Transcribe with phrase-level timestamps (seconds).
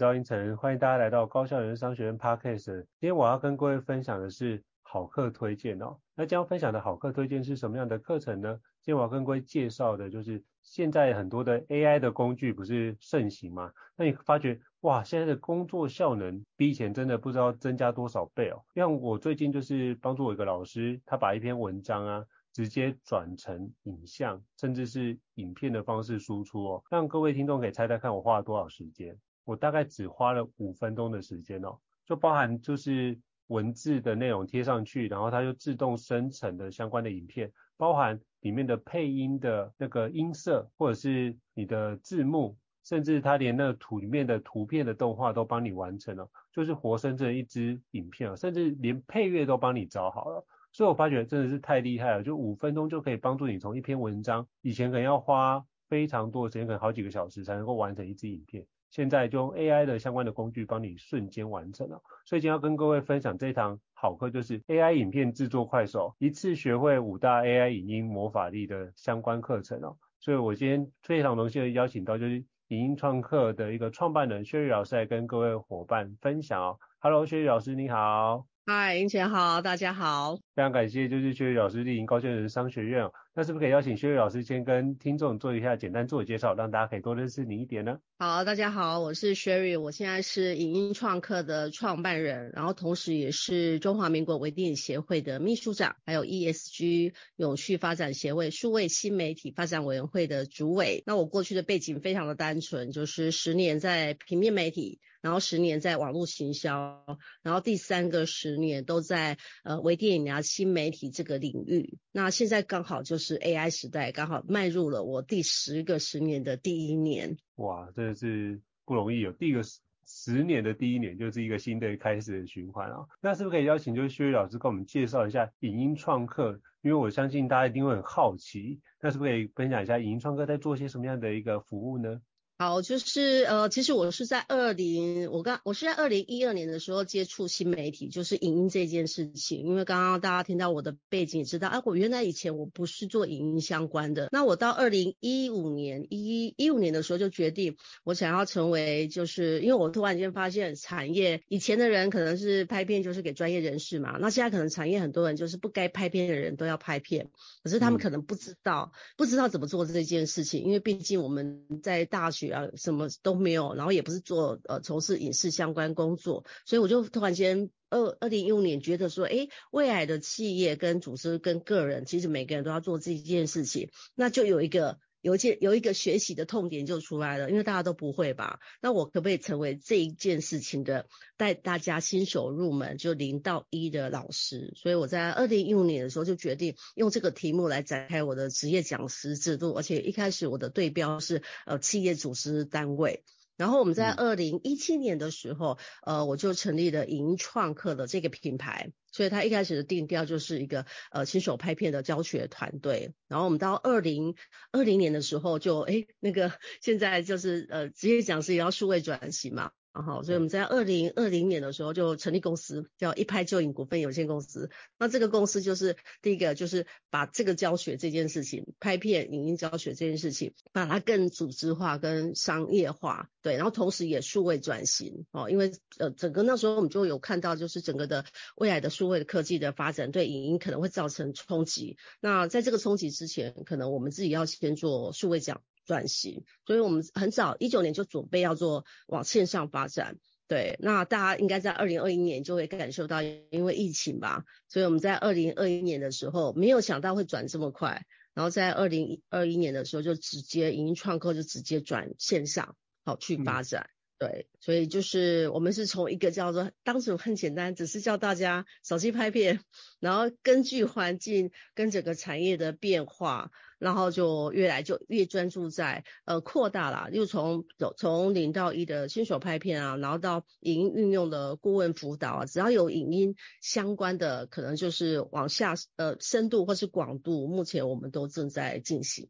[0.00, 2.74] 赵英成，欢迎大家来到高校人商学院 Podcast。
[2.98, 5.94] 今天我要跟各位分享的是好课推荐哦。
[6.14, 8.58] 那将分享的好课推荐是什么样的课程呢？
[8.80, 13.70] 今天我要跟各位介绍的就是现在很多的 AI 的工具不是盛行吗？
[13.94, 18.64] 那你发觉哇，现在的工作效能比以前真的不知道增加多少倍哦。
[18.74, 22.24] 像我最近就是帮助我一个老师，他把一篇文章啊。
[22.52, 29.16] 直接转成影像，甚至是影片的方式输出哦，让各位听众可以猜猜看我花了多少时间？
[29.50, 50.46] 我大概只花了五分钟的时间哦，就包含就是文字的内容贴上去，然后它就自动生成的相关的影片，包含里面的配音的那个音色，或者是你的字幕，甚至它连那个图里面的图片的动画都帮你完成了，就是活生生的一支影片啊，甚至连配乐都帮你找好了。
[50.70, 62.02] 所以我发觉真的是太厉害了，就五分钟就可以帮助你从一篇文章，以前可能要花非常多的时间，可能好几个小时才能够完成一支影片，现在就用 AI 的相关的工具帮你瞬间完成了。
[62.24, 69.96] 所以今天要跟各位分享这一堂好课，就是 AI 影片制作快手，一次学会五大 AI 影音魔法力的相关课程哦。
[70.18, 76.78] 所以我今天非常荣幸的邀请到就是影音创客的一个创办人 Sherry 老师来跟各位伙伴分享哦。
[76.98, 78.46] Hello，Sherry 老师你好。
[78.66, 83.12] 嗨，英姐好，大家好，非常感谢，就是 Sherry 老师莅临高效人商学院哦。
[83.40, 87.98] 那是不是可以邀请 Sherry 老师先跟听众做一下简单自我介绍，让大家可以多认识你一点呢？
[88.18, 101.02] 好，大家好，我是 Sherry，我现在是影音创客的创办人，然后同时也是中华民国微电影协会的秘书长，还有 ESG 永续发展协会数位新媒体发展委员会的主委。
[101.06, 105.00] 那我过去的背景非常的单纯，就是十年在平面媒体。
[105.20, 107.04] 然后十年在网络行销，
[107.42, 111.98] 然后第三个十年都在呃微电影啊新媒体这个领域。
[112.12, 117.36] 那现在刚好就是 AI 时代，刚好迈入了我第十个十年的第一年。
[117.56, 123.06] 哇，真的是不容易、哦、第一个十十年的第一年就是一个新的开始的循环啊。
[123.20, 126.60] 那是不是可以邀请就是薛老师跟我们介绍一下影音创客？
[126.82, 132.20] 因为我相信大家一定会很好奇，那是不是可以分享一下影音创客在做些什么样的一个服务呢？
[132.60, 139.64] 好，就是呃，其实我是在二零，我刚我是在二零一二年的时候接触新媒体，就是影音这件事情。
[139.64, 144.28] 因为刚刚大家听到我的背景，也知道，啊，我原来以前我不是做影音相关的。
[144.30, 157.30] 那我到二零一五年一一五年的时候就决定，我想要成为，就是因为我突然间发现产业以前的人可能是拍片就是给专业人士嘛，那现在可能产业很多人就是不该拍片的人都要拍片，
[157.64, 162.49] 可是他们可能不知道，嗯、不知道怎么做这件事情，因为毕竟我们在大学。
[162.50, 174.98] 啊，什么都没有，然后也不是做呃从事影视相关工作，所以我就突然间二二零一五年觉得说，哎，未来的企业跟组织跟个人，其实每个人都要做这一件事情，那就有一个。
[175.22, 178.60] 有一件有一个学习的痛点就出来了，因为大家都不会吧？
[178.80, 184.72] 那我可不可以成为这一件事情的带大家新手入门，就零到一的老师？
[184.76, 193.22] 所以我在二零一五年的时候就决定用这个题目来展开我的职业讲师制度，而且一开始我的对标是呃企业组织单位。
[193.56, 195.76] 然后我们在二零一七年的时候，
[196.06, 203.14] 嗯、呃，我就成立了银创客的这个品牌，所以他一开始的定调就是一个呃亲手拍片的教学团队。
[203.28, 204.34] 然后我们到二零
[204.72, 209.72] 二零年的时候就，就诶那个现在就是呃职业讲师也要数位转型嘛。
[209.92, 214.70] 然后，所以我们在二零二零年的时候就成立公司，叫一拍就影股份有限公司。
[214.98, 223.28] 那这个公司就是第一个，就是把这个教学这件事情，拍片、影音教学这件事情，把它更组织化、跟商业化。
[223.42, 228.24] 对，然后同时也数位转型哦，因为呃，整个那时候我们就有看到，就是整个的
[228.56, 231.96] 未来的数位的科技的发展，对影音可能会造成冲击。
[232.20, 235.62] 那在这个冲击之前，可能我们自己要先做数位讲。
[235.90, 240.18] 转型，所以我们很早一九年就准备要做往线上发展。
[240.46, 253.90] 对，那大家应该在二零二一年就会感受到，因为疫情吧，所以我们在二零二一年的时候没有想到会转这么快，然后在二零二一年的时候就直接影音创客就直接转线上，好去发展。
[254.18, 259.60] 对，所以就是我们是从一个叫做当时很简单，只是叫大家手机拍片，
[259.98, 267.64] 然后根据环境跟整个产业的变化，然后就越来就越专注在呃扩大了，又从
[267.96, 279.28] 从零到一的新手拍片啊，然后到影音运用的顾问辅导啊，只要有影音相关的，可能就是往下呃深度或是广度，目前我们都正在进行。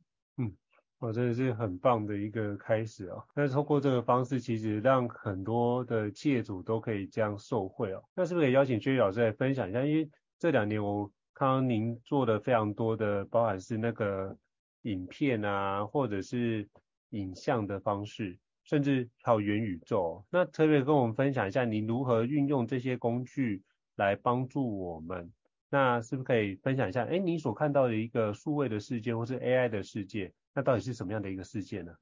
[0.98, 3.24] 哦，真的是很棒的一个开始哦。
[3.34, 8.02] 那通过这个方式，其实让很多的企业主都可以这样受惠哦。
[8.14, 9.82] 那是不是可以邀请薛老师来分享一下？
[9.86, 11.10] 因为这两年我
[11.40, 14.36] 看到您做的非常多的，包含是那个
[14.82, 16.68] 影片啊，或者是
[17.12, 20.22] 影像的方式，甚至还有元宇宙。
[20.28, 23.62] 那特别跟我们分享一下，您如何运用这些工具
[23.96, 25.32] 来帮助我们？
[25.70, 27.06] 那是不是可以分享一下？
[27.06, 30.30] 哎，你所看到的一个数位的世界，或是 AI 的世界？
[30.54, 31.94] 那到底是什么样的一个世界呢？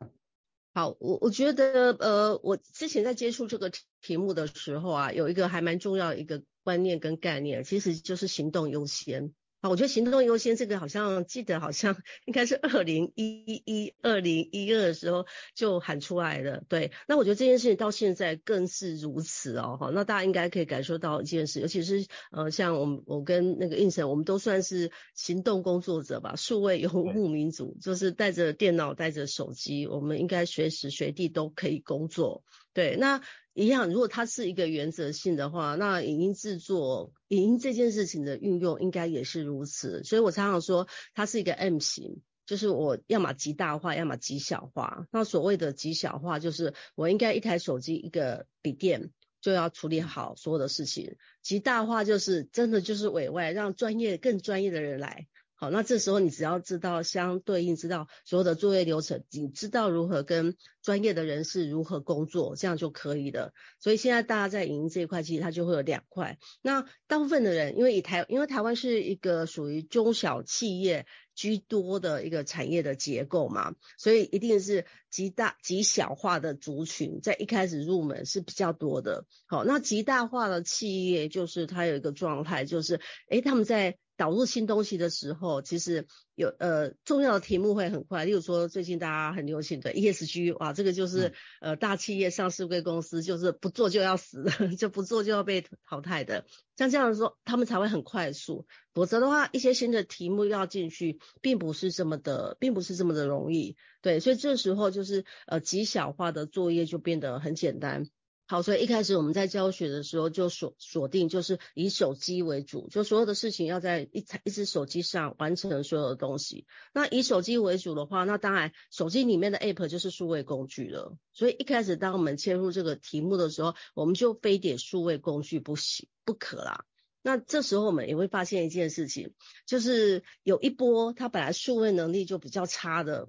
[0.78, 9.32] 好，我我觉得，呃，我之前在接触这个题目的时候啊，有一个还蛮重要的一个观念跟概念，其实就是行动优先。
[9.60, 11.96] 好，我觉得行动优先这个好像记得好像
[12.26, 16.62] 应该是二零一一、二零一二的时候就喊出来了。
[16.68, 19.76] 对，那我觉得这件事情到现在更是如此哦。
[19.80, 32.44] 哈，那大家应该可以感受到一件事，尤其是呃，像我们我跟那个胤丞，我们都算是行动工作者吧，数位游牧民族，就是带着电脑、带着手机，我们应该随时随地都可以工作。
[32.78, 33.20] 对，那。
[33.54, 40.04] 一样，如果它是一个原则性的话，那影音制作、影音这件事情的运用应该也是如此。
[40.04, 45.08] 所以我常常说，它是一个 M 型，就是我要么极大化，要么极小化。
[45.10, 49.10] 那所谓的极小化，就是我应该一台手机、一个笔电
[49.40, 55.26] 就要处理好所有的事情；极大化就是真的就是委外，让专业、更专业的人来。
[55.60, 63.52] 好，那这时候你只要知道相对应，知道所有的作业流程，你知道如何跟专业的人士如何工作，这样就可以了。
[63.80, 66.38] 所以现在大家在营这一块，其实它就会有两块。
[66.62, 71.06] 那大部分的人，因为以台，因为台湾是一个属于中小企业
[71.38, 79.24] 居多的一个产业的结构嘛，所以一定是极大极小化的族群在一开始入门是比较多的。
[79.46, 83.00] 好，那极大化的企业就是它有一个状态，就是
[83.30, 83.96] 诶，他们在。
[84.18, 86.08] 导入新东西的时候，其实
[86.38, 94.44] 有呃重要的题目会很快，例如说最近大家很流行的 ESG，哇，这个就是呃大企业上市柜公司就是不做就要死，
[94.78, 96.46] 就不做就要被淘汰的，
[96.76, 108.06] 像这样说他们才会很快速，否则的话一些新的题目要进去，并不是这么的，并不是这么的容易，对，所以这时候就是呃极小化的作业就变得很简单。
[108.50, 116.66] 好，所以一开始我们在教学的时候就锁锁定，就是以手机为主，就所有的事情要在一台一只手机上完成所有的东西。
[116.94, 121.14] 那以手机为主的话，那当然手机里面的 App 就是数位工具了。
[121.34, 126.86] 所以一开始当我们切入这个题目的时候，我们就非得数位工具不行不可啦。
[127.20, 129.34] 那这时候我们也会发现一件事情，
[129.66, 133.28] 就是有一波他本来数位能力就比较差的，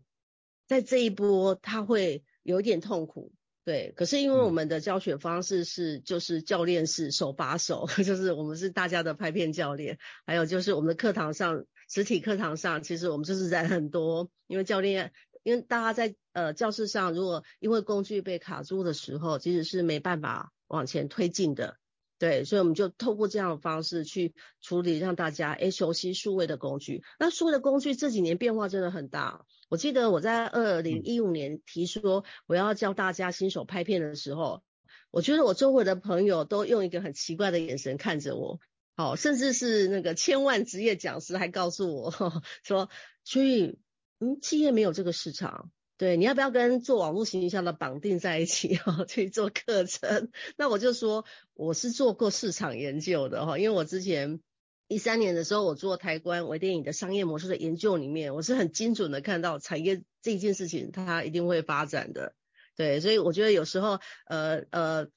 [0.66, 3.34] 在这一波他会有一点痛苦。
[3.66, 15.14] 对，可是因为我们的教学方式是，就是教练是手把手， 就是我们是大家的拍片教练，还有就是我们的课堂上，实体课堂上，其实我们就是人很多，因为教练，
[15.44, 21.78] 因为大家在呃教室上，如果因为工具被卡住的时候，其实是没办法往前推进的。
[22.20, 27.02] 对，所以我们就透过这样的方式去处理，让大家诶熟悉数位的工具。
[27.18, 29.46] 那数位的工具这几年变化真的很大。
[29.70, 34.64] 我记得我在二零一五年提说我要教大家新手拍片的时候，
[35.12, 38.60] 我觉得我周围的朋友都用一个很奇怪的眼神看着我，
[38.98, 42.12] 好，甚至是那个千万职业讲师还告诉我
[42.64, 42.90] 说，
[43.24, 43.80] 所以
[44.20, 45.72] 嗯，企业没有这个市场。
[46.00, 50.32] 对，你要不要跟做网络形象的绑定在一起哈、哦，去做课程？
[50.56, 54.40] 那我就说我是做过市场研究的哈，因为我之前
[54.88, 62.34] 一三年的时候，我做台湾微电影的商业模式的研究里面，我是很精准的看到产业这件事情它一定会发展的。
[62.78, 65.08] 对，所以我觉得有时候呃呃，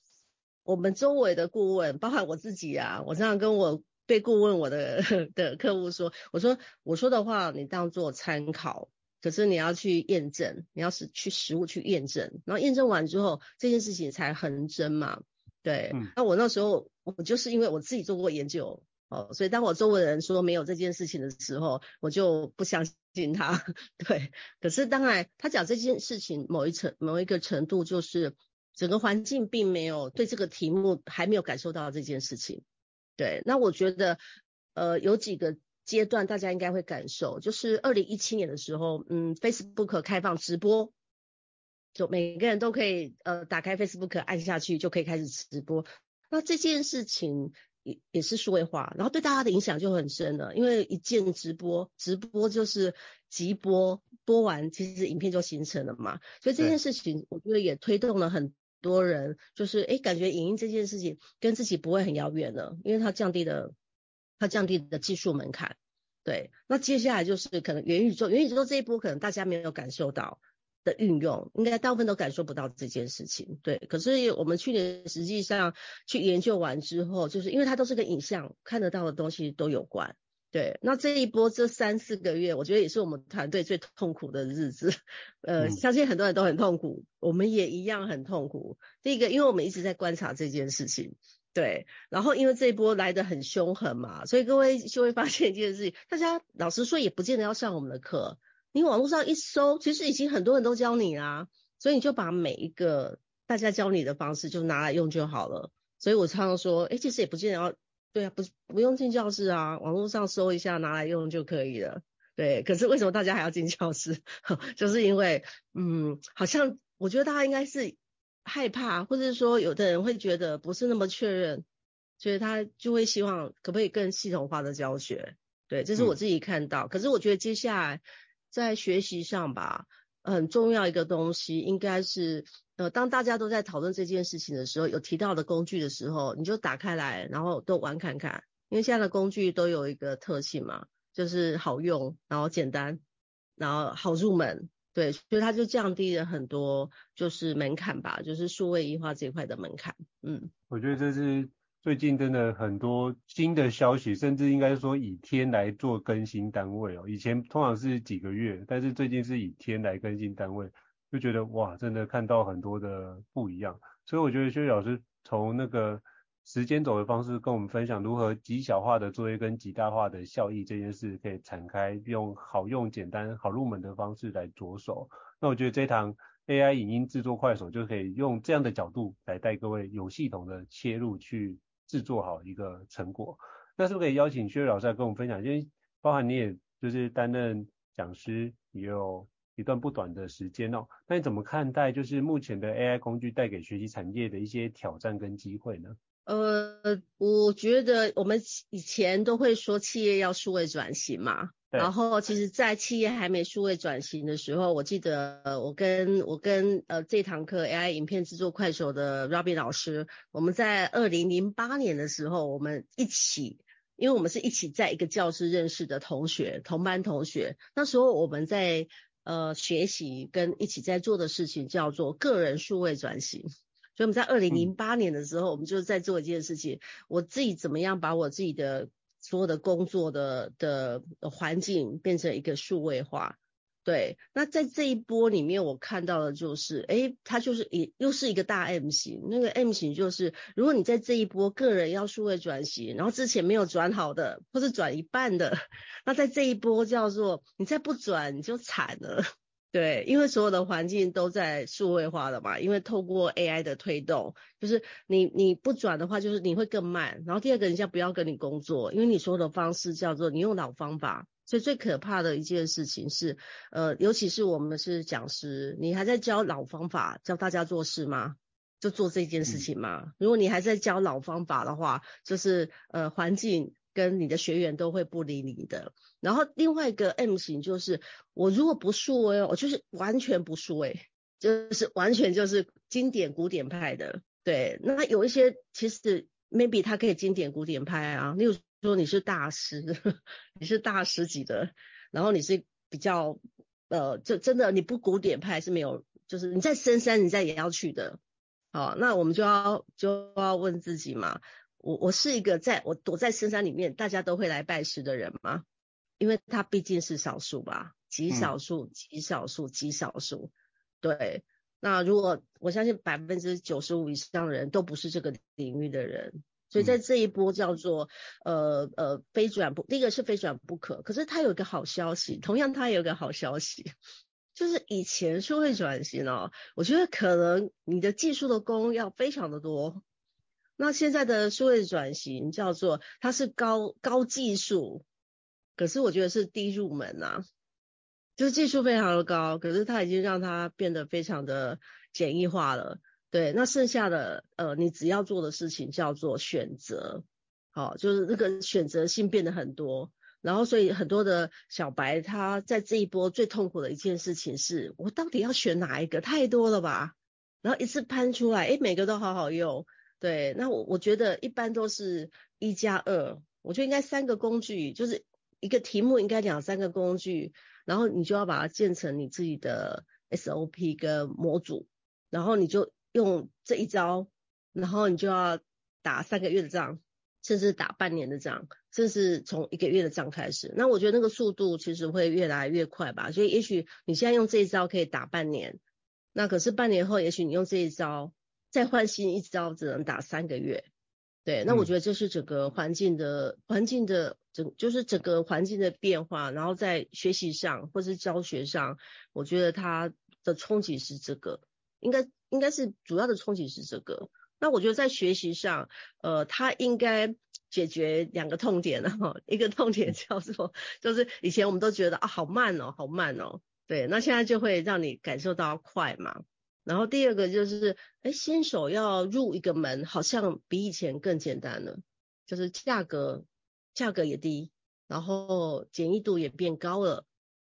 [0.64, 5.00] 我们周围的顾问，包含我自己啊，我常常跟我被顾问我的
[5.36, 8.88] 的客户说，我说我说的话你当做参考。
[9.22, 15.22] 可是你要去验证，你要是去实物去验证，然后验证完之后，这件事情才恒真嘛。
[15.62, 23.64] 对，嗯、那我那时候我就是因为我自己做过研究，哦，所以当我周围的人说没有这件事情的时候，我就不相信他。
[23.96, 28.34] 对，可是当然他讲这件事情某一层某一个程度，就是
[28.74, 32.64] 整个环境并没有对这个题目还没有感受到这件事情。
[33.16, 34.18] 对，那我觉得
[34.74, 35.56] 呃有几个。
[35.92, 40.90] 阶段大家应该会感受，就是二零一七年的时候，嗯，Facebook 开放直播，
[41.92, 45.84] 就每个人都可以呃打开 Facebook 按下去就可以开始直播。
[46.30, 52.94] 那这件事情也也是数位化，然后对大家的影响就很深了，因为一键直播，直播就是
[53.28, 63.74] 即播，播完其实影片就形成了嘛，所以这件事情我觉得也推动了很多人，就是诶感觉影音这件事情跟自己不会很遥远了，因为它降低了
[64.38, 65.76] 它降低的技术门槛。
[66.24, 70.40] 对，那接下来就是可能元宇宙，元宇宙这一波可能大家没有感受到。
[70.84, 73.78] 的运用，应该大部分都感受不到这件事情，对。
[73.88, 75.74] 可是我们去年实际上
[76.08, 80.16] 去研究完之后，就是因为它都是跟影像看得到的东西都有关，
[80.50, 80.80] 对。
[80.82, 84.92] 那这一波这三四个月，我觉得也是我们团队最痛苦的日子，
[85.42, 88.76] 呃，相信很多人都很痛苦，我们也一样很痛苦。
[89.04, 91.14] 第一个，因为我们一直在观察这件事情，
[91.52, 91.86] 对。
[92.08, 98.38] 然后因为这一波来得很凶狠嘛，所以各位就会发现一件事情，大家老实说也不见得要上我们的课。
[98.72, 105.70] 你网络上一搜，其实已经很多人都教你啦，所以你就把每一个大家教你的方式就拿来用就好了。
[105.98, 107.74] 所以我常常说，哎，其实也不见得要，
[108.12, 112.02] 对啊，不不用进教室啊，网络上搜一下拿来用就可以了。
[112.34, 114.22] 对，可是为什么大家还要进教室？
[114.74, 115.44] 就是因为，
[115.74, 117.94] 嗯，好像我觉得大家应该是
[118.44, 121.64] 害怕，或者是说有的人会觉得不是那么确认，
[122.18, 125.36] 所以他就会希望可不可以更系统化的教学。
[125.68, 126.86] 对，这是我自己看到。
[126.86, 128.00] 嗯、可是我觉得接下来。
[128.54, 129.86] 在学习上吧，
[130.22, 132.44] 很重要一个东西应该是，
[132.76, 140.84] 呃，当大家都在讨论这件事情的时候，有提到的工具的时候，你就打开来，然后都玩看看，因为现在的工具都有一个特性嘛，
[141.14, 143.00] 就是好用，然后简单，
[143.56, 151.48] 然后好入门，对，所以它就降低了很多就是门槛吧，就是数位化这一块的门槛，嗯，我觉得这是。
[151.82, 157.08] 最近真的很多新的消息，甚至应该说以天来做更新单位哦。
[157.08, 160.70] 以前通常是几个月，但是最近是以天来更新单位，
[161.10, 163.76] 就觉得哇，真的看到很多的不一样。
[164.06, 166.00] 所以我觉得薛老师从那个
[166.44, 175.08] 时间轴的方式跟我们分享如何极小化的作业跟极大化的效益这件事，可以展开用好用、简单、好入门的方式来着手。
[175.40, 176.14] 那我觉得这堂
[176.46, 181.58] AI 影音制作快手就可以用这样的角度来带各位有系统的切入去。
[181.88, 183.36] 制作好一个成果，
[183.76, 185.44] 那是不是可以邀请薛老师来跟我们分享？
[185.44, 185.68] 因为
[186.00, 195.94] 包含你也就是担任讲师也有一段不短的时间哦，那你怎么看待就是目前的 AI 工具带给学习产业的一些挑战跟机会呢？
[196.24, 201.50] 呃，我觉得我们以前都会说企业要数位转型嘛。
[201.70, 213.58] 然后，其实，在企业还没数位转型的时候，我记得我跟我跟呃这堂课 AI 影片制作快手的 Robin 老师，我们在二零零八年的时候，我们一起，
[213.96, 217.56] 因为我们是一起在一个教室认识的同学，同班同学。
[217.74, 218.86] 那时候我们在
[219.24, 223.46] 呃学习跟一起在做的事情叫做个人数位转型。
[224.02, 228.88] 所以我们在二零零八年的时候，我们就是在做一件事情，我自己怎么样把我自己的。
[229.24, 233.38] 所有的工作的的环境变成一个数位化，
[233.84, 234.18] 对。
[234.34, 239.22] 那在这一波里面，我看到的就是，诶，它就是一又是一个大 M 型。
[239.30, 245.56] 那个 M 型就是，如果你在这一波个人要数位转型，然后之前没有转好的，或是转一半的，
[246.04, 249.22] 那在这一波叫做，你再不转你就惨了。
[249.72, 257.22] 对，因为所有的环境都在数位化了嘛，因为透过 AI 的推动，就是你你不转的话，就是你会更慢。
[257.26, 261.26] 然后第二个，人家不要跟你工作，因为你所有的方式叫做你用老方法。
[261.46, 263.38] 所以最可怕的一件事情是，
[263.70, 268.36] 呃，尤其是我们是讲师，你还在教老方法，教大家做事吗？
[268.78, 270.02] 就做这件事情吗？
[270.04, 273.74] 嗯、如果你还在教老方法的话，就是呃环境。
[273.92, 275.92] 跟你的学员都会不理你的。
[276.20, 278.00] 然后另外一个 M 型就是，
[278.34, 281.00] 我如果不数位，我就是完全不数位，
[281.38, 284.22] 就是完全就是经典古典派的。
[284.44, 289.84] 对，那有一些其实 maybe 他可以经典古典派啊，例如说你是大师，
[290.58, 291.70] 你是大师级的，
[292.10, 293.38] 然后你是比较
[293.88, 298.18] 呃，就真的你不古典派是没有，就是你在深山，你在也要去的。
[298.72, 301.40] 好，那我们就要就要问自己嘛。
[301.82, 305.64] 我我是一个在我躲在深山里面，大家都会来拜师的人吗？
[306.16, 310.52] 因为他毕竟是少数吧，极少数，极少数，极少数。
[311.00, 311.44] 对，
[311.80, 318.08] 那如果我相信百分之九十五以上的人都不是这个领域的人，所以在这一波叫做
[318.44, 321.02] 呃呃非转不，第一个是非转不可。
[321.02, 323.90] 可是他有一个好消息，同样他有一个好消息，
[324.54, 330.04] 就是以前社会转型哦，我觉得可能你的技术的功要非常的多。
[330.76, 335.04] 那现在的数位转型叫做，它是高高技术，
[335.76, 337.44] 可是我觉得是低入门啊。
[338.34, 341.78] 就是技术非常的高，可是它已经让它变得非常的
[342.12, 342.98] 简易化了。
[343.30, 347.24] 对，那剩下的呃，你只要做的事情叫做选择，
[347.70, 350.10] 好，就是那个选择性变得很多。
[350.40, 356.20] 然后，所以很多的小白他在这一波最痛苦的一件事情是，我到底要选哪一个？
[356.20, 357.12] 太多了吧？
[357.60, 359.86] 然后一次攀出来，诶，每个都好好用。
[360.22, 365.24] 对，那我我觉得一般都是一加二，我觉得应该三个工具，就是
[365.58, 367.52] 一个题目应该两三个工具，
[367.84, 371.88] 然后你就要把它建成你自己的 SOP 跟模组，
[372.30, 374.28] 然后你就用这一招，
[374.72, 375.58] 然后你就要
[376.02, 377.00] 打三个月的仗。
[377.44, 383.32] 甚至打半年的仗，甚至从一个月的仗开始，那我觉得那个速度其实会越来越快吧。
[383.32, 385.80] 所以也许你现在用这一招可以打半年，
[386.32, 388.32] 那可是半年后，也许你用这一招
[388.72, 390.82] 再换新一招，只能打三个月。
[391.44, 398.96] 对，那我觉得这是整个环境的环境的整，就是整个环境的变化，然后在学习上或是教学上，
[399.32, 400.12] 我觉得它
[400.42, 401.60] 的冲击是这个，
[402.00, 404.30] 应该应该是主要的冲击是这个。
[404.58, 405.90] 那我觉得在学习上，
[406.22, 407.34] 呃，它应该
[407.68, 416.42] 解决两个痛点哈，一个痛点叫做，就是以前我们都觉得啊，好慢哦，好慢哦，对，那现在就会让你感受到快嘛。
[416.84, 421.98] 然后第二个就是，哎，新手要入一个门，好像比以前更简单了，
[422.46, 423.44] 就是价格，
[423.94, 424.70] 价格也低，
[425.06, 427.24] 然后简易度也变高了，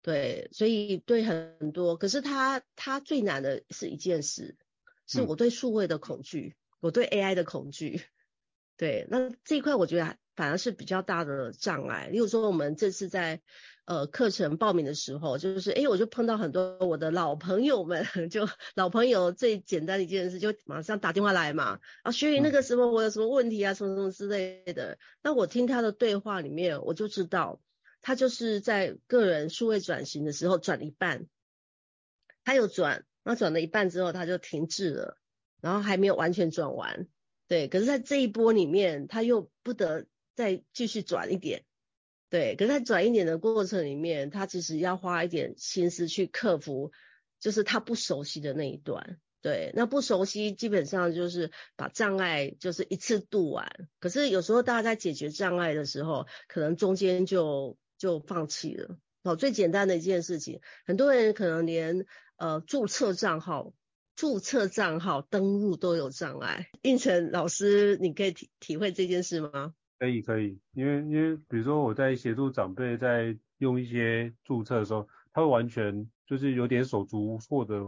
[0.01, 4.57] 对，所以对很多，可是它它最难的是一件事，
[5.05, 6.55] 是我对数位的恐惧。
[6.55, 8.03] 嗯我对 AI 的恐惧，
[8.77, 12.07] 对，那这一块我觉得反而是比较大的障碍。
[12.07, 13.41] 例如说，我们这次在
[13.83, 24.97] 呃课程报名的时候，就是诶，我就碰到很多我的老朋友们， 就老朋友最简单的一件事，就马上打电话来嘛，啊，学员那个什么我有什么问题啊，什么什么之类的。
[25.21, 27.59] 那我听他的对话里面，我就知道
[28.01, 31.27] 他就是在个人数位转型的时候转一半，
[32.45, 35.17] 他有转，那转了一半之后他就停滞了。
[35.59, 37.07] 然后还没有完全转完，
[37.47, 40.05] 对，可是，在这一波里面，他又不得
[40.37, 41.65] 再继续转一点，
[42.29, 46.91] 对，可是，在转一点的过程里面，他其实要花一点心思去克服，
[47.39, 53.67] 就是他不熟悉的那一段，对，那不熟悉基本上就是把障碍就是一次度完，
[53.99, 58.99] 可是有时候大家在解决障碍的时候，可能中间就就放弃了。
[59.23, 63.73] 哦，最简单的一件事情，很多人可能连呃注册账号。
[64.15, 69.75] 注册账号登录都有障碍，胤丞老师，你可以体体会这件事吗？
[69.99, 77.81] 可以可以，因为因为比如说我在协助长辈在用一些注册的时候，他会完全就是有点手足无措的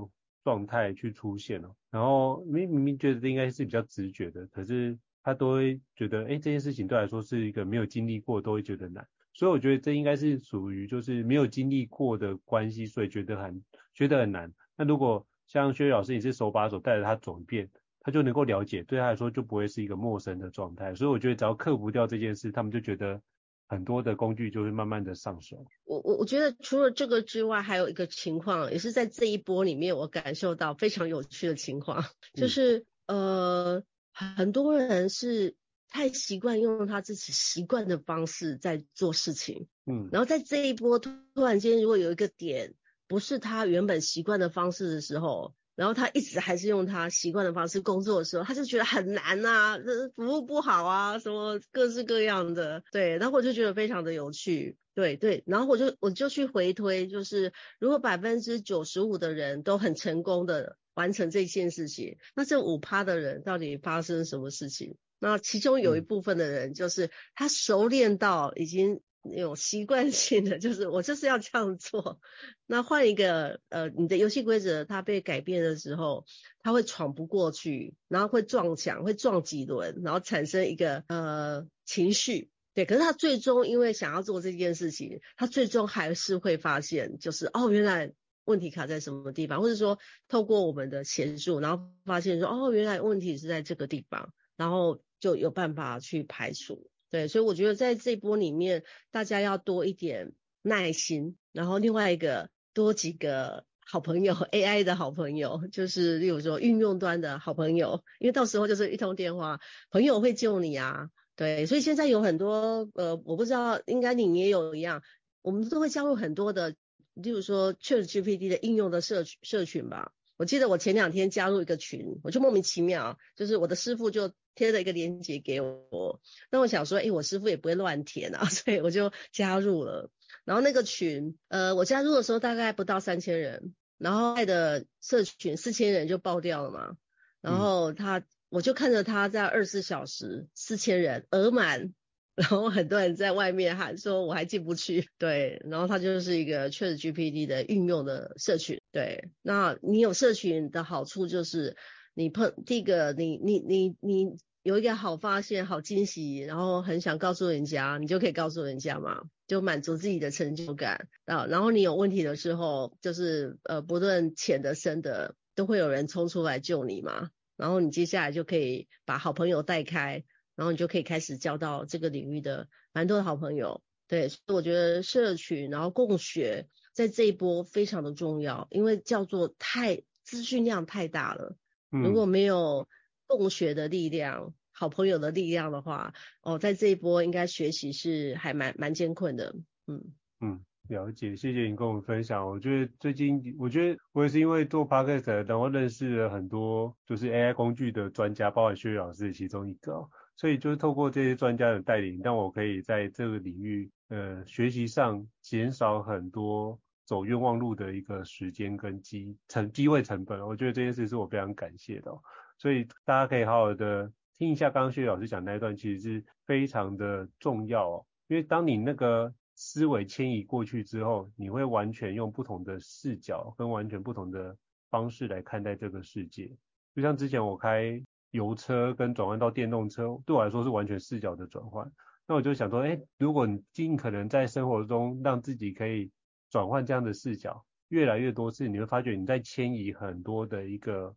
[0.44, 14.52] 状态去出现哦，然后明明明觉得应该是比较直觉的，可是他都会觉得，哎，这件事情对来说是一个没有经历过都会觉得难，所以我觉得这应该是属于就是没有经历过的关系，所以觉得很觉得很难。
[14.76, 17.70] 那如果像薛老师，你是手把手带着他走一遍，
[18.02, 20.96] 他就能够了解，对他来说就不会是一个陌生的状态。
[20.96, 23.22] 所以我觉得只要克服掉这件事，他们就觉得
[23.68, 25.66] 很多的工具就会慢慢的上手。
[25.86, 35.56] 我我我觉得除了这个之外，还有一个情况，也是在这一波里面我感受到非常有趣的情况，就是、嗯、呃很多人是
[35.90, 42.74] 太习惯用他自己习惯的方式在做事情，嗯，然后在这一波突然间如果有一个点。
[43.10, 64.98] 不是他原本习惯的方式的时候，然后他一直还是用他习惯的方式工作的时候，他就觉得很难啊，这服务不好啊，什么各式各样的，对，然后我就觉得非常的有趣，对对，然后我就我就去回推，就是如果百分之九十五的人都很成功的完成这件事情，那这五趴的人到底发生什么事情？
[65.18, 69.00] 那其中有一部分的人就是他熟练到已经。
[69.22, 72.20] 那种习惯性的，就是我就是要这样做。
[72.66, 76.26] 那换一个，呃，你的游戏规则它被改变的时候，
[76.62, 82.50] 它会闯不过去，然后会撞墙，会撞几轮，然后产生一个呃情绪。
[82.74, 88.14] 对，可是他最终因为想要做这件事情，他最终还是会发现，就是哦，原来
[88.46, 96.90] 问题卡在什么地方，或者说透过我们的协助，然后发现说哦，原来问题是在这个地方，然后就有办法去排除。
[97.12, 111.10] 对，所以我觉得在这波里面，大家要多一点耐心，然后另外一个多几个好朋友， AI 的好朋友，就是例如说运用端的好朋友，因为到时候就是一通电话，朋友会救你啊。
[111.36, 115.02] 对，所以现在有很多呃，我不知道，应该你也有一样，
[115.42, 116.76] 我们都会加入很多的，
[117.14, 120.12] 例如说 ChatGPT 的应用的社社群吧。
[120.40, 130.10] 我记得我前两天加入一个群，我就莫名其妙，就是我的师傅就贴了一个链接给我，那我想说，诶，我师傅也不会乱填啊， 所以我就加入了。
[130.46, 136.96] 然后那个群，呃，我加入的时候大概不到三千人，然后爱的社群四千人就爆掉了嘛。
[137.42, 141.94] 然后他，嗯、我就看着他在二十四小时四千人额满。
[142.40, 151.76] 然后很多人在外面喊说我还进不去，对，然后它就是一个 ChatGPT 的运用的社群，对，那你有社群的好处就是
[152.14, 161.46] 你碰第一个你你你你有一个好发现、好惊喜，然后很想告诉人家，你就可以告诉人家嘛，就满足自己的成就感啊。
[161.46, 167.32] 然后你有问题的时候，就是呃不论浅的深的，都会有人冲出来救你嘛。
[167.58, 170.24] 然后你接下来就可以把好朋友带开。
[170.60, 181.56] 然后你就可以开始交到这个领域的蛮多的好朋友，对，所以我觉得社群然后共学在这一波非常的重要，因为叫做太资讯量太大了，
[181.90, 182.90] 如果没有
[183.26, 189.56] 共学的力量、好朋友的力量的话，哦，在这一波应该学习是还蛮蛮艰困的，
[189.88, 192.46] 嗯嗯，了解，谢谢你跟我们分享。
[192.46, 200.10] 我觉得最近，我觉得我也是因为做 Podcast，然后认识了很多就是 AI 工具的专家，包括薛老师其中一个。
[200.40, 210.40] 所以就是透过这些专家的带领，让我可以在这个领域，呃，学习上减少很多走冤枉路的一个时间跟机成机会成本。
[210.48, 212.22] 我觉得这件事是我非常感谢的哦。
[212.58, 218.06] 所以大家可以好好的听一下刚刚薛老师讲那一段，其实是非常的重要哦。
[218.28, 224.56] 因为当你那个思维迁移过去之后，你会完全用不同的视角跟完全不同的
[224.90, 226.50] 方式来看待这个世界。
[226.96, 228.02] 就像之前我开。
[228.32, 231.92] 油车跟转换到电动车，对我来说是完全视角的转换。
[232.28, 236.12] 那我就想说，哎，如果你尽可能在生活中让自己可以
[236.50, 241.16] 转换这样的视角，越来越多次，你会发觉你在迁移很多的一个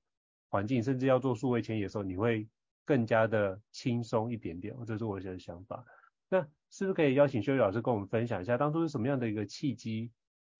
[0.48, 2.48] 环境，甚至要做数位迁移的时候，你会
[2.86, 4.74] 更加的轻松一点点。
[4.86, 5.84] 这是我的想法。
[6.30, 10.10] 那是不是可以邀请修宇老师跟我们分享一下，当初是什么样的一个契机，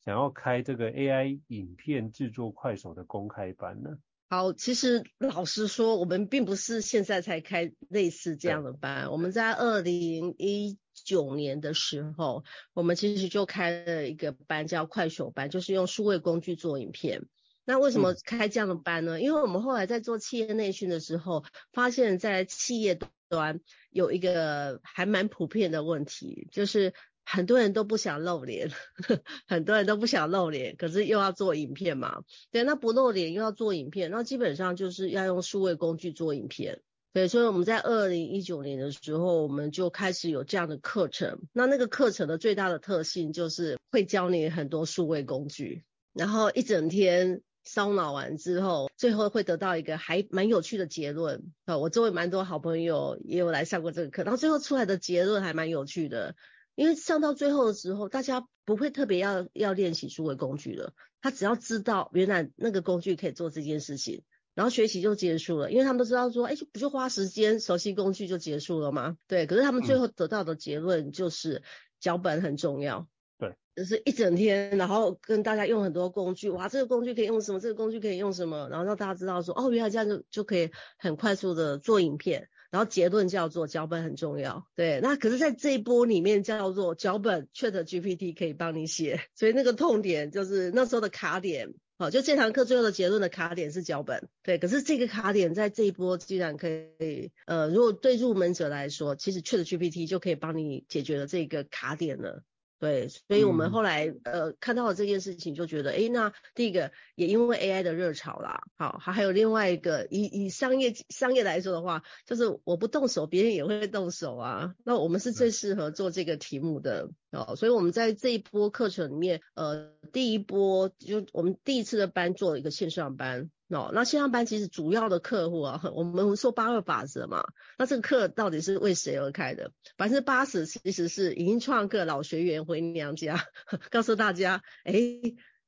[0.05, 3.89] 想要开这个 AI 影片制作快手的公开班呢？
[4.33, 9.13] 好，其实老实说，我们并不是现在才开类似这样的班。
[9.13, 12.43] 我们在二零一九年的时候，
[12.73, 17.27] 我们其实就开了一个班，叫快手班，就是用数位工具做影片。
[17.67, 19.19] 那为什么开这样的班呢？
[19.19, 26.95] 嗯、因为我们后来在做企业内训的时候，发现，在企业端有一个还蛮普遍的问题，就是。
[27.25, 28.71] 很多人都不想露脸，
[29.47, 32.23] 很多人都不想露脸，可是又要做影片嘛。
[32.51, 36.81] 对，那不露脸又要做影片，那基本上就是要用数位工具做影片。
[37.15, 41.43] 对，所以我们在二零一九年的时候，我们就开始有这样的课程。
[41.53, 51.53] 那那个课程的最大的特性就是会教你很多数位工具，然后一整天烧脑完之后，最后会得到一个还蛮有趣的结论。
[51.67, 56.35] 啊，我周围蛮多好朋友也有来上过这个课，然后最后出来的结论还蛮有趣的。
[56.75, 64.23] 因为上到最后的时候，大家不会特别要要练习数位工具了，他只要知道原来那个工具可以做这件事情，
[64.55, 65.71] 然后学习就结束了。
[65.71, 69.17] 因为他们都知道说，哎，不就花时间熟悉工具就结束了吗？
[69.27, 69.47] 对。
[69.47, 71.63] 可是他们最后得到的结论就是
[72.01, 73.07] 脚本很重要。
[73.39, 73.55] 对。
[73.75, 77.61] 就是一整天，然后跟大家用很多工具，哇，这个工具可以用什么？
[77.61, 78.69] 这个工具可以用什么？
[78.71, 82.49] 然后让大家知道说，哦，原来这样就就可以很快速的做影片。
[82.73, 84.99] 然后结论叫做脚本很重要，对。
[85.03, 94.57] 那可是，在这一波里面叫做脚本，ChatGPT 可以帮你写，所以那个痛点就是那时候的卡点，好，就这堂课最后的结论的卡点是脚本，对。
[94.57, 102.43] 可是这个卡点在这一波居然可以，呃，如果对入门者来说，其实 ChatGPT 就可以帮你解决了这个卡点了。
[102.83, 114.75] 对，所以我们后来、嗯、呃看到了这件事情，就觉得，诶，那第一个也因为 AI 的热潮啦，好，还还有另外一个，以以商业商业来说的话，就是我不动手，别人也会动手啊。
[114.85, 123.49] 那我们是最适合做这个题目的哦，所以我们在这一波课程里面，呃，第一波就我们第一次的班做了一个线上班。
[123.75, 127.45] 哦，那线上班其实主要的客户啊， 我们说八二法则嘛，
[127.79, 129.73] 那这个课到底是为谁而开的？
[129.97, 133.49] 百分之八十其实是已经创课老学员回娘家，
[133.91, 134.95] 告诉大家，哎，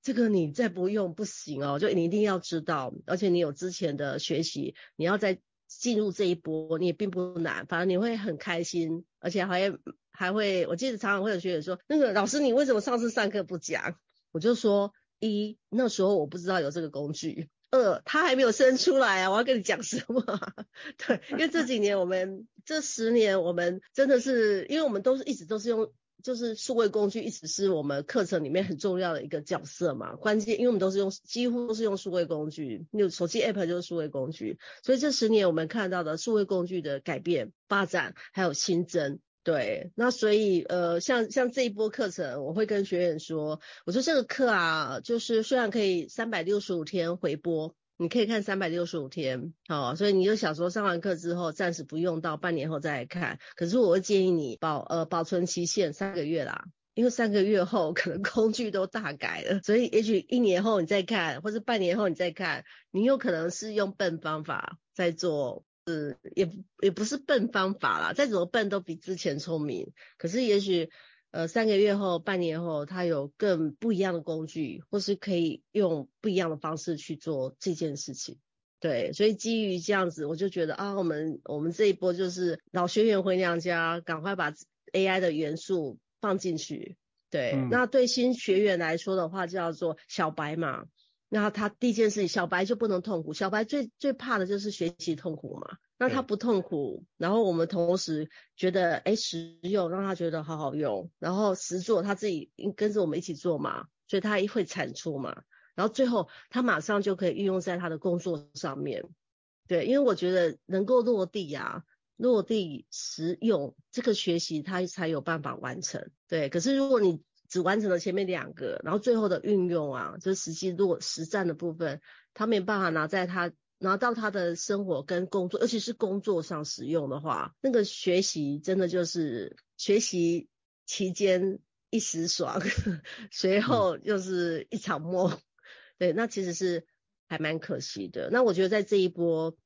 [0.02, 9.72] 这个你再不用不行哦，就你一定要知道，而且你有之前的学习，你要再进入这一波，你也并不难，反而你会很开心，而且还
[10.12, 13.96] 还会，我记得常常会有学员说，那个老师你为什么上次上课不讲？
[14.30, 17.48] 我就说，一那时候我不知道有这个工具。
[17.74, 19.30] 呃，他还没有生出来啊！
[19.32, 20.22] 我要跟你讲什么？
[20.96, 25.90] 对，因为这几年我们这十年我们真的是，因为我们都是一直都是用
[26.22, 39.18] 就是数位工具一直是我们课程里面很重要的一个角色嘛，关键，因为我们都是用几乎都是用数位工具，有手机 app 就是数位工具，所以这十年我们看到的数位工具的改变、发展还有新增。
[39.44, 65.64] 对，那所以呃，像像这一波课程，我会跟学员说，我说这个课啊，就是虽然可以三百六十五天回播，你可以看三百六十五天，好、哦，所以你就想说上完课之后暂时不用到半年后再来看，可是我会建议你保呃保存期限三个月啦，因为三个月后可能工具都大改了，所以也许一年后你再看，或者半年后你再看，你有可能是用笨方法在做。
[65.86, 69.92] 是，也也不是笨方法啦，再怎么笨都比之前聪明。
[70.16, 70.90] 可是也许，
[71.30, 78.38] 呃，三个月后、半年后，他有更不一样的工具，或是可以用不一样的方式去做这件事情。
[78.80, 84.52] 对，所以基于这样子，我就觉得啊，我们我们这一波就是老学员回娘家，赶快把
[84.92, 86.96] AI 的元素放进去。
[87.30, 90.84] 对，嗯、那对新学员来说的话，叫做小白嘛。
[91.34, 93.32] 那他第一件事情，小白就不能痛苦。
[93.32, 95.78] 小白最最怕的就是学习痛苦嘛。
[95.98, 105.42] 那他不痛苦，然后我们同时觉得哎实用，让他觉得好好用，然后实做他自己跟着我们一起做嘛，所以他会产出嘛。
[105.74, 109.02] 然后最后他马上就可以运用在他的工作上面。
[109.66, 111.82] 对，因为我觉得能够落地呀，
[112.16, 116.12] 落地实用，这个学习他才有办法完成。
[116.28, 122.00] 对，可是如果你只完成了前面两个，然后最后的运用啊，就是实际落实战的部分，
[122.32, 130.48] 他没办法拿在他拿到他的生活跟工作，尤其是工作上使用的话，那个学习真的就是学习
[130.86, 131.58] 期间
[131.90, 132.60] 一时爽，
[133.30, 135.30] 随后又是一场梦。
[135.30, 135.38] 嗯、
[135.98, 136.86] 对，那其实是
[137.28, 138.30] 还蛮可惜的。
[138.30, 139.56] 那我觉得在这一波，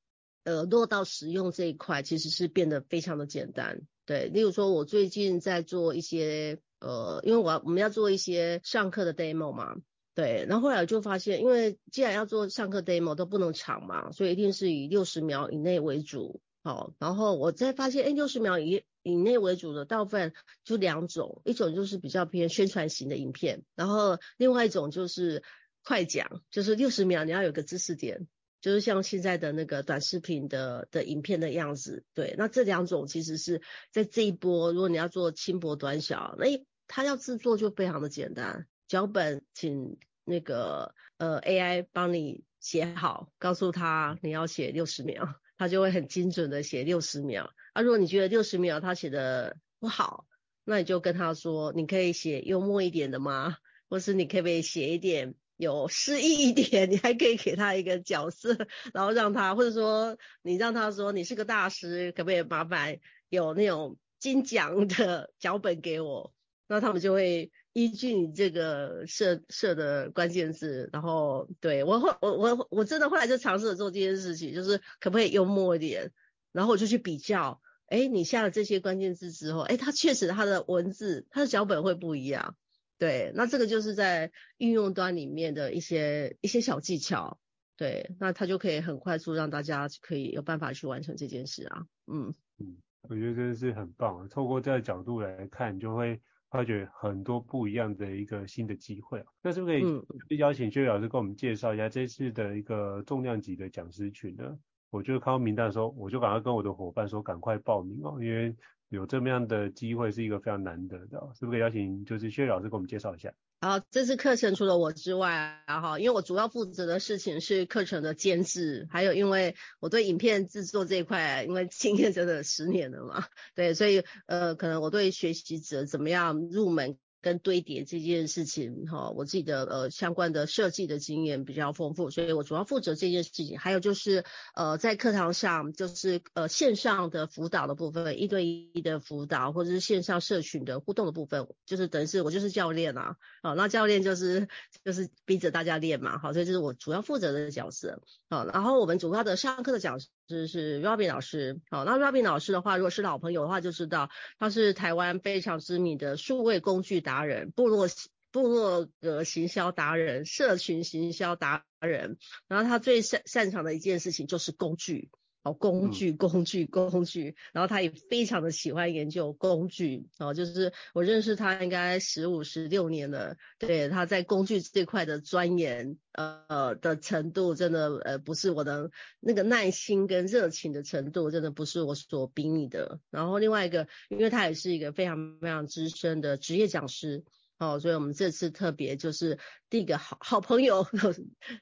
[0.43, 3.83] 呃，落到实用这一块，其实是变得非常的简单。
[4.05, 6.59] 对，例如说，我最近在做一些。
[6.81, 9.77] 呃，因为我要我们要做一些上课的 demo 嘛，
[10.14, 25.43] 对，然后后来我就发现，因为既然要做上课 demo 都不能长嘛，所以一定是以六十秒以内为主，好，然后我再发现，哎，六十秒以以内为主的大部分就两种，一种就是比较偏宣传型的影片，然后另外一种就是
[25.85, 28.27] 快讲，就是六十秒你要有个知识点。
[28.61, 36.47] 就是像现在的那个短视频的的影片的样子，对，那这两种其实是在这一波，如果你要做轻薄短小，那
[36.87, 47.53] 它要制作就非常的简单，脚本请那个呃 AI 帮你写好，告诉他你要写六十秒，他就会很精准的写六十秒。
[47.75, 50.27] 啊，如果你觉得六十秒他写的不好，
[50.64, 53.57] 那你就跟他说，你可以写幽默一点的吗？
[53.88, 55.35] 或是你可不可以写一点？
[55.59, 58.57] 有诗意一点， 你还可以给他一个角色，
[58.94, 66.33] 然后让他，或者说你让他说你是个大师，可不可以麻烦有那种金奖的脚本给我？
[66.68, 76.12] 那他们就会依据你这个设设的关键字，然后对我后我我我真的后来就尝试着做这件事情，就是可不可以幽默一点，
[76.53, 82.55] 然后我就去比较，哎，你下了这些关键字之后，哎，他确实他的文字他的脚本会不一样。
[82.99, 87.39] 对，那这个就是在应用端里面的一些一些小技巧，
[87.77, 99.25] 对，那它就可以很快速让大家可以有办法去完成这件事啊，嗯嗯，我觉得真的是很棒，透过这个角度来看，就会发觉很多不一样的一个新的机会。
[99.43, 104.59] 那是不是可以邀请薛老师跟我们介绍一下这次的一个重量级的讲师群呢？
[104.91, 108.57] 我就看到名单的时候，我就赶快跟我的伙伴说，赶快报名哦，因为。
[108.88, 113.33] 有这么样的机会是一个非常难得的，是不是可以邀请就是薛老师给我们介绍一下？
[113.61, 123.24] 好，这次课程除了我之外啊哈，因为我主要负责的事情是课程的监制，还有因为我对影片制作这一块，因为经验真的十年了嘛，
[123.55, 126.96] 对，所以呃，可能我对学习者怎么样入门。
[127.29, 133.59] 跟堆叠这件事情，哈，我自己的呃相关的设计的经验比较丰富，所以我主要负责这件事情。
[133.59, 144.49] 还有就是呃在课堂上，就是呃线上的辅导的部分，一对一的辅导，或者是线上社群的互动的部分，就是等于是我就是教练啊，好，那教练就是
[144.83, 157.88] 就是逼着大家练嘛，好，所以这是我主要负责的角色，好，然后我们主要的上课的讲师是 Robin 老师，好，那 Robin 老师的话，如果是老朋友的话就知道，他是台湾非常知名的数位工具达人，部落
[158.31, 165.11] 部落格行销达人，社群行销达人，然后他最擅擅长的一件事情就是工具。
[165.49, 183.01] 哦，工具，工具，工具，然后他也非常的喜欢研究工具，哦，就是我认识他应该十五、十六年了，对，他在工具这块的钻研，呃的程度，真的，呃，不是我的那个耐心跟热情的程度，真的不是我所比拟的。
[183.11, 187.25] 然后另外一个，因为他也是一个非常非常资深的职业讲师。
[187.59, 189.37] 哦，所以我们这次特别就是
[189.68, 190.87] 第一个好好朋友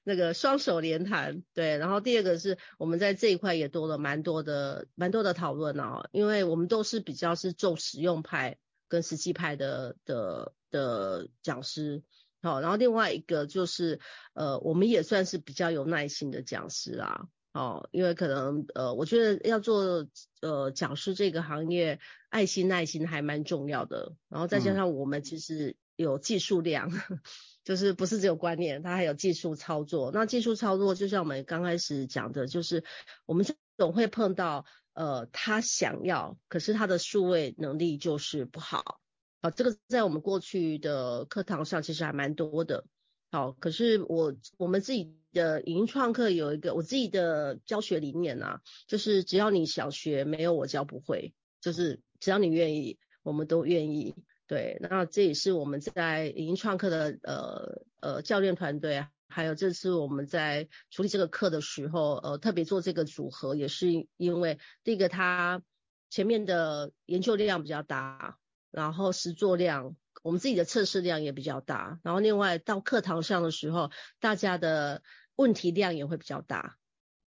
[0.04, 12.02] 那个双手连弹，对，然后第二个是我们在这一块也多了蛮多的蛮多的讨论哦，因为我们都是比较是重实用派跟实际派的的的讲师，
[12.42, 13.98] 好，然后另外一个就是
[14.34, 20.06] 呃，我们也算是比较有耐心的讲师啊，哦，因为可能呃，我觉得要做
[20.42, 25.74] 呃讲师这个行业，爱心耐心还蛮重要的，然后再加上我们其实。
[25.96, 26.90] 有技术量，
[27.64, 30.12] 就是不是只有观念，它还有技术操作。
[30.12, 32.84] 那技术操作就像我们刚开始讲的，就是
[33.24, 39.00] 我们总会碰到，呃，他想要，可是他的数位能力就是不好。
[39.42, 42.84] 好，这个在我们过去的课堂上其实还蛮多的。
[43.30, 54.14] 好，可是我我们自己的影音创客有一个我自己的教学理念啊，就是只要你想学，没有我教不会，就是只要你愿意，我们都愿意。
[54.46, 65.62] 对，那这也是我们在影音创课的呃呃教练团队啊，还有这次我们在处理这个课的时候，呃特别做这个组合，也是因为第一个它
[66.10, 68.38] 前面的研究量比较大，
[68.70, 75.02] 然后实作量，我们自己的测试量也比较大，然后另外到课堂上的时候，大家的
[75.34, 76.76] 问题量也会比较大。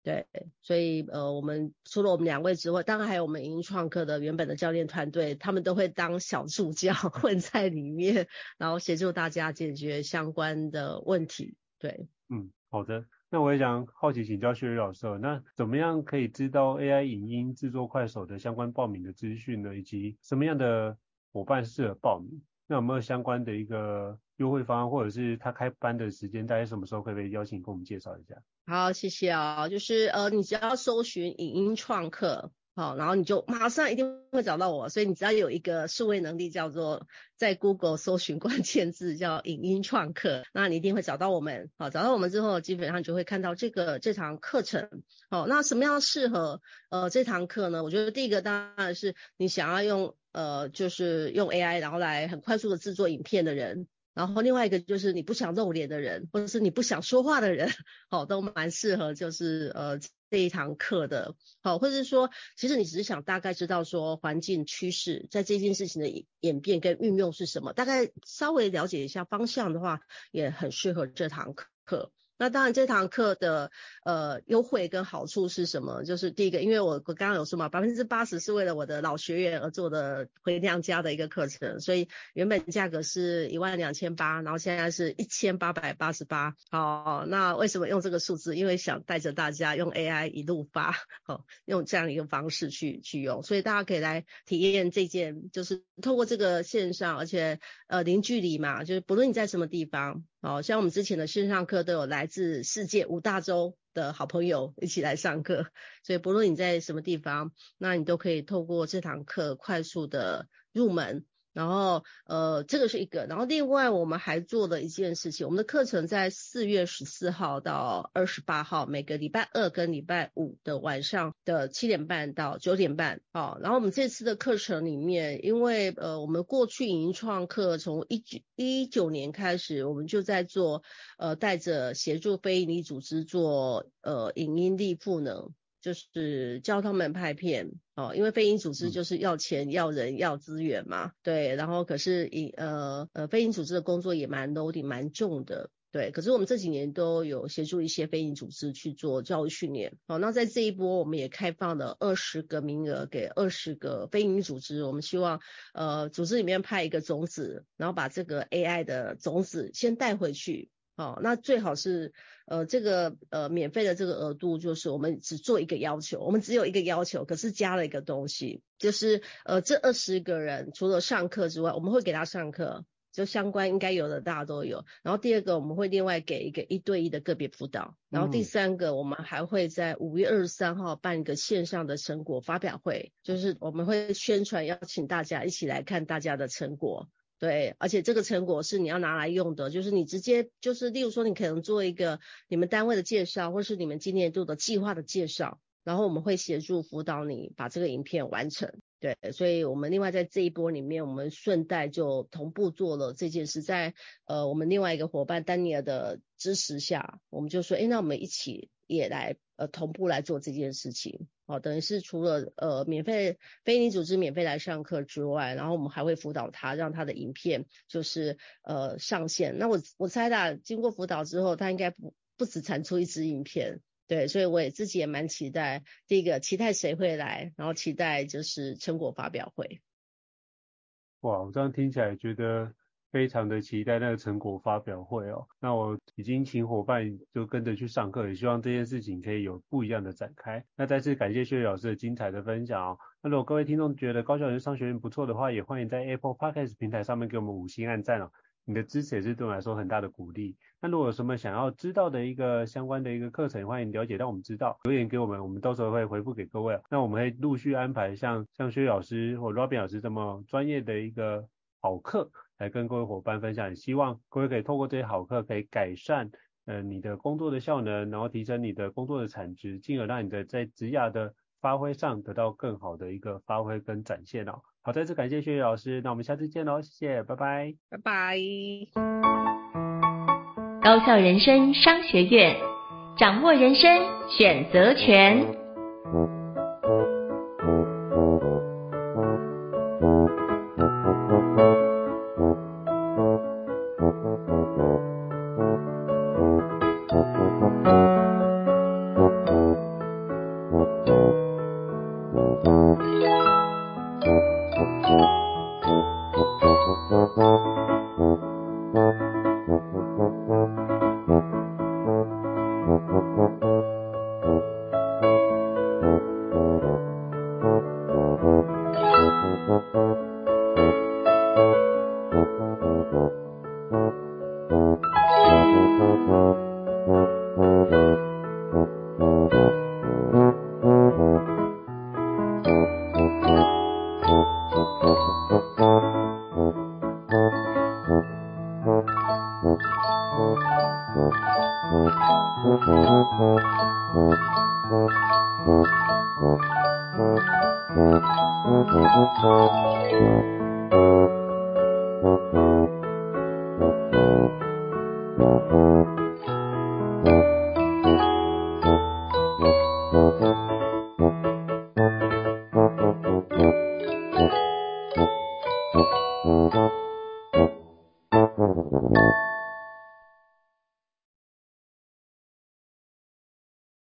[0.04, 0.26] 对，
[0.62, 11.58] 所以呃，我们除了我们两位之外，当然还有我们影创客的原本的教练团队，他们都会当小助教 混在里面，然后协助大家解决相关的问题。
[11.78, 13.06] 对，嗯，好的。
[13.30, 19.76] 那我也想好奇请教雪莉老师，那怎么样可以知道 AI 影音制作快手的相关报名的资讯呢？
[19.76, 20.98] 以及什么样的
[21.34, 22.42] 伙伴适合报名？
[22.66, 28.36] 那有没有相关的一个优惠方案，或者是他开班的时间大概什么时候，可不可以邀请跟我们介绍一下？
[28.66, 29.68] 好，谢谢、哦。
[29.70, 34.90] 就是呃，你只要搜寻影音创客，好，然后你就马上一定会找到我。
[34.90, 41.72] 所以你只要有一个数位能力，叫做在 Google 搜寻关键字叫影音创客，那你一定会找到我们。
[41.78, 45.02] 好，找到我们之后，基本上就会看到这个这堂课程。
[45.30, 47.84] 好，那什么样适合呃这堂课呢？
[47.84, 50.16] 我觉得第一个当然是你想要用。
[50.34, 57.70] 呃，就是用 AI 然后来很快速的制作影片的人，然后另外一个就是你不想露脸的人，或者是你不想说话的人，
[58.10, 60.00] 好，都蛮适合就是呃
[60.32, 70.02] 这一堂课的，好，或者是说其实你只是想大概知道说环境趋势在这件事情的演变跟运用是什么，大概稍微了解一下方向的话，
[70.32, 71.54] 也很适合这堂
[71.86, 72.12] 课。
[72.38, 73.72] 那当然，这堂课的
[74.04, 76.04] 呃优惠跟好处是什么？
[76.04, 86.56] 就是第一个，因为我我刚刚有说嘛，百分之八十是为了我的老学员而做的回娘家的一个课程，所以原本价格是一万两千八，然后现在是一千八百八十八。
[86.70, 88.56] 好，那为什么用这个数字？
[88.56, 100.24] 因为想带着大家用 AI 一路发，好，用这样一个方式去去用，所以大家可以来体验这件，就是透过这个线上，而且呃零距离嘛，就是不论你在什么地方。
[100.40, 105.72] 好像我们之前的线上课都有来自世界五大洲的好朋友一起来上课，
[106.04, 111.26] 所以不论你在什么地方，那你都可以透过这堂课快速的入门。
[111.58, 113.26] 然后，呃，这个是一个。
[113.26, 123.22] 然后，另外我们还做了一件事情，我们的课程在四月十四号到二十八号，每个礼拜二跟礼拜五的晚上的七点半到九点半。
[123.34, 130.84] 好，然后我们这次的课程里面，因为呃，我们过去影音创客从一九一九年开始，我们就在做，
[131.18, 135.52] 呃，带着协助非营利组织做呃影音力赋能。
[135.88, 141.56] 就是教他们拍片哦，因为非营组织就是要钱、要人、要资源嘛，对。
[141.56, 146.12] 然后可是以呃呃非营组织的工作也蛮 loading 蛮重的，对。
[146.12, 155.40] 可是我们这几年都有协助一些非营组织去做教育训练，好，那在这一波我们也开放了二十个名额给二十个非营组织，我们希望
[155.74, 160.70] 呃组织里面派一个种子，然后把这个 AI 的种子先带回去。
[160.98, 162.12] 好，那最好是
[162.48, 174.86] 呃这个呃免费的这个额度，就是我们只做一个要求，我们只有一个要求，可是加了一个东西，就是呃这二十个人除了上课之外，我们会给他上课，就相关应该有的大家都有。
[175.04, 187.08] 然后第二个我们会另外给一个一对一的个别辅导，然后第三个我们还会在五月二十三号办一个线上的成果发表会，就是我们会宣传邀请大家一起来看大家的成果。
[187.40, 198.74] 对，而且这个成果是你要拿来用的，就是你直接就是，例如说你可能做一个你们单位的介绍，或是你们今年度的计划的介绍，然后我们会协助辅导你把这个影片完成。
[199.00, 203.94] 对，所以我们另外在这一波里面，我们顺带就同步做了这件事，在
[204.26, 219.58] 呃我们另外一个伙伴丹尼尔的支持下，我们就说，诶，那我们一起也来呃同步来做这件事情，哦，等于是除了呃免费非营利组织免费来上课之外，然后我们还会辅导他，让他的影片就是呃上线。
[219.58, 223.80] 那我我猜的，经过辅导之后，他应该不不止产出一支影片。
[224.08, 229.82] 对，所以我也自己也蛮期待，第一个期待谁会来，然后期待就是成果发表会。
[231.22, 232.74] 哇，我这样听起来觉得
[233.12, 235.48] 非常的期待那个成果发表会哦。
[235.60, 240.64] 那我已经请伙伴就跟着去上课，也希望这件事情可以有不一样的展开。
[240.76, 242.98] 那再次感谢薛老师的精彩的分享哦。
[243.22, 248.32] 那如果各位听众觉得高效人商学院不错的话，也欢迎在 Apple Podcast 平台上面给我们五星按赞哦。
[248.70, 250.58] 你的支持也是对我们来说很大的鼓励。
[250.82, 256.78] 那如果有什么想要知道的一个相关的一个课程，欢迎了解，让我们知道，留言给我们，我们到时候会回复给各位。
[256.90, 261.48] 那我们会陆续安排像像薛老师或 Robin 老师这么专业的一个
[261.80, 263.76] 好课来跟各位伙伴分享。
[263.76, 266.30] 希望各位可以透过这些好课，可以改善
[266.66, 274.62] 呃你的工作的效能，然后提升你的工作的产值，进而让你的在职涯的发挥上得到更好的一个发挥跟展现哦。
[274.84, 278.38] 好，再次感谢薛岳老师，那我们下次见喽，谢谢，拜拜，拜拜。
[280.82, 282.56] 高校人生商学院，
[283.18, 283.90] 掌握人生
[284.30, 286.37] 选择权。
[305.08, 305.22] Thank
[307.38, 307.87] you.